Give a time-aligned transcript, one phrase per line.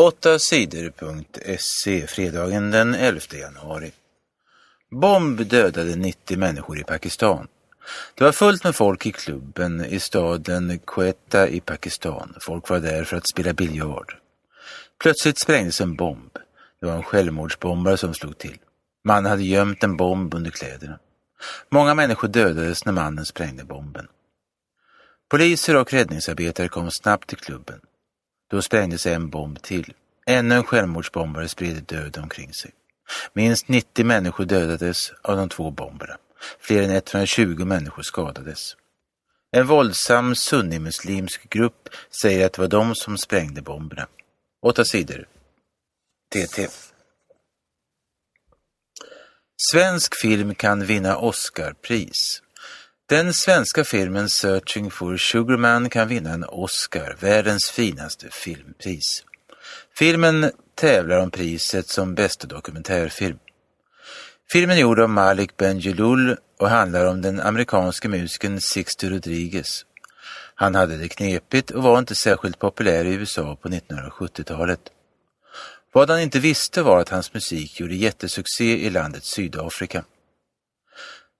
[0.00, 3.92] 8 sidor.se fredagen den 11 januari.
[4.90, 7.48] Bomb dödade 90 människor i Pakistan.
[8.14, 12.34] Det var fullt med folk i klubben i staden Quetta i Pakistan.
[12.40, 14.16] Folk var där för att spela biljard.
[15.02, 16.38] Plötsligt sprängdes en bomb.
[16.80, 18.58] Det var en självmordsbombare som slog till.
[19.04, 20.98] Mannen hade gömt en bomb under kläderna.
[21.68, 24.08] Många människor dödades när mannen sprängde bomben.
[25.28, 27.80] Poliser och räddningsarbetare kom snabbt till klubben.
[28.50, 29.92] Då sprängdes en bomb till.
[30.26, 32.70] Ännu en självmordsbombare spred död omkring sig.
[33.32, 36.16] Minst 90 människor dödades av de två bomberna.
[36.60, 38.76] Fler än 120 människor skadades.
[39.50, 41.88] En våldsam sunnimuslimsk grupp
[42.22, 44.06] säger att det var de som sprängde bomberna.
[44.62, 45.28] Åtta sidor.
[46.32, 46.68] TT.
[49.72, 52.42] Svensk film kan vinna Oscarpris.
[53.08, 59.24] Den svenska filmen Searching for Sugarman kan vinna en Oscar, världens finaste filmpris.
[59.98, 63.38] Filmen tävlar om priset som bästa dokumentärfilm.
[64.52, 69.84] Filmen är gjord av Malik Benjelloul och handlar om den amerikanske musikern Sixto Rodriguez.
[70.54, 74.80] Han hade det knepigt och var inte särskilt populär i USA på 1970-talet.
[75.92, 80.04] Vad han inte visste var att hans musik gjorde jättesuccé i landet Sydafrika.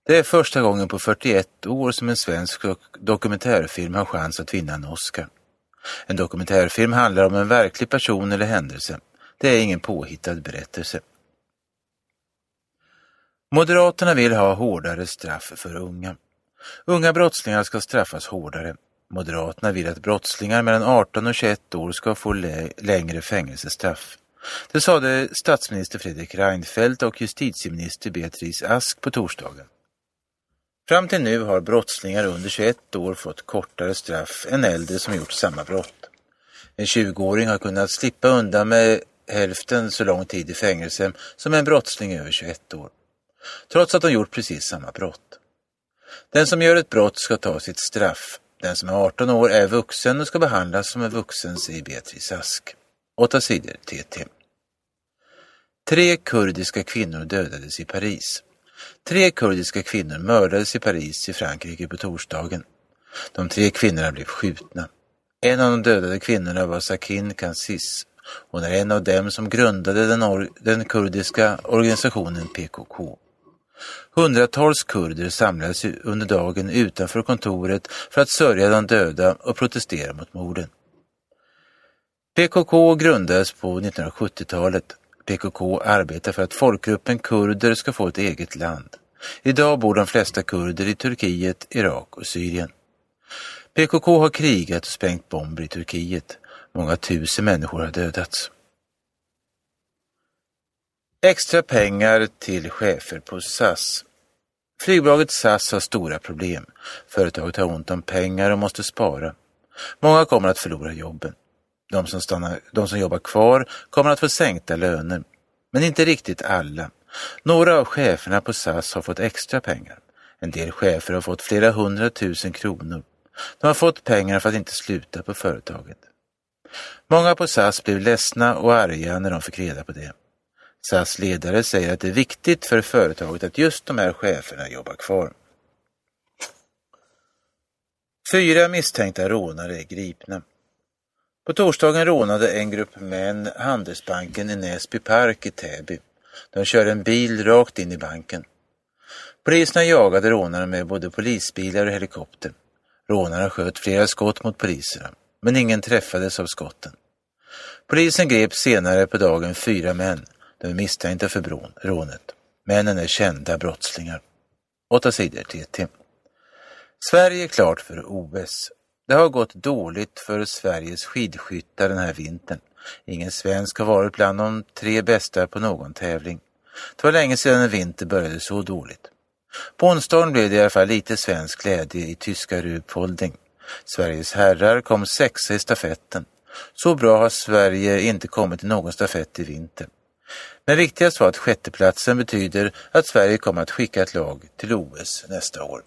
[0.08, 2.62] Det är första gången på 41 år som en svensk
[2.98, 5.28] dokumentärfilm har chans att vinna en Oscar.
[6.06, 9.00] En dokumentärfilm handlar om en verklig person eller händelse.
[9.38, 11.00] Det är ingen påhittad berättelse.
[13.50, 16.16] Moderaterna vill ha hårdare straff för unga.
[16.84, 18.76] Unga brottslingar ska straffas hårdare.
[19.10, 22.32] Moderaterna vill att brottslingar mellan 18 och 21 år ska få
[22.76, 24.18] längre fängelsestraff.
[24.72, 29.64] Det sade statsminister Fredrik Reinfeldt och justitieminister Beatrice Ask på torsdagen.
[30.88, 35.32] Fram till nu har brottslingar under 21 år fått kortare straff än äldre som gjort
[35.32, 36.10] samma brott.
[36.76, 41.64] En 20-åring har kunnat slippa undan med hälften så lång tid i fängelse som en
[41.64, 42.90] brottsling över 21 år.
[43.72, 45.38] Trots att de gjort precis samma brott.
[46.32, 48.40] Den som gör ett brott ska ta sitt straff.
[48.62, 52.32] Den som är 18 år är vuxen och ska behandlas som en vuxen, säger Beatrice
[52.32, 52.74] Ask.
[53.16, 54.24] 8 sidor TT.
[55.88, 58.42] Tre kurdiska kvinnor dödades i Paris.
[59.08, 62.64] Tre kurdiska kvinnor mördades i Paris i Frankrike på torsdagen.
[63.32, 64.88] De tre kvinnorna blev skjutna.
[65.40, 68.06] En av de dödade kvinnorna var Sakin Kansis.
[68.50, 73.18] Hon är en av dem som grundade den, den kurdiska organisationen PKK.
[74.14, 80.34] Hundratals kurder samlades under dagen utanför kontoret för att sörja de döda och protestera mot
[80.34, 80.68] morden.
[82.36, 84.84] PKK grundades på 1970-talet.
[85.28, 88.96] PKK arbetar för att folkgruppen kurder ska få ett eget land.
[89.42, 92.72] Idag bor de flesta kurder i Turkiet, Irak och Syrien.
[93.74, 96.38] PKK har krigat och sprängt bomber i Turkiet.
[96.74, 98.50] Många tusen människor har dödats.
[101.22, 104.04] Extra pengar till chefer på SAS.
[104.82, 106.66] Flygbolaget SAS har stora problem.
[107.08, 109.34] Företaget har ont om pengar och måste spara.
[110.00, 111.34] Många kommer att förlora jobben.
[111.90, 115.22] De som, stannar, de som jobbar kvar kommer att få sänkta löner.
[115.72, 116.90] Men inte riktigt alla.
[117.42, 119.98] Några av cheferna på SAS har fått extra pengar.
[120.40, 123.02] En del chefer har fått flera hundratusen kronor.
[123.60, 125.98] De har fått pengar för att inte sluta på företaget.
[127.10, 130.12] Många på SAS blev ledsna och arga när de fick reda på det.
[130.90, 134.94] SAS ledare säger att det är viktigt för företaget att just de här cheferna jobbar
[134.94, 135.32] kvar.
[138.32, 140.42] Fyra misstänkta rånare är gripna.
[141.48, 145.98] På torsdagen rånade en grupp män Handelsbanken i Näsby Park i Täby.
[146.50, 148.44] De körde en bil rakt in i banken.
[149.44, 152.52] Poliserna jagade rånarna med både polisbilar och helikopter.
[153.08, 155.10] Rånarna sköt flera skott mot poliserna,
[155.42, 156.92] men ingen träffades av skotten.
[157.86, 160.26] Polisen grep senare på dagen fyra män.
[160.60, 162.34] De är misstänkta för bron, rånet.
[162.66, 164.20] Männen är kända brottslingar.
[164.90, 165.86] Åtta sidor TT.
[167.10, 168.70] Sverige är klart för OS.
[169.08, 172.60] Det har gått dåligt för Sveriges skidskyttar den här vintern.
[173.06, 176.40] Ingen svensk har varit bland de tre bästa på någon tävling.
[176.96, 179.10] Det var länge sedan en vinter började så dåligt.
[179.76, 183.36] På onsdagen blev det i alla fall lite svensk glädje i tyska Ruhpolding.
[183.84, 186.24] Sveriges herrar kom sexa i stafetten.
[186.74, 189.86] Så bra har Sverige inte kommit i någon stafett i vinter.
[190.66, 195.24] Men viktigast var att sjätteplatsen betyder att Sverige kommer att skicka ett lag till OS
[195.28, 195.82] nästa år.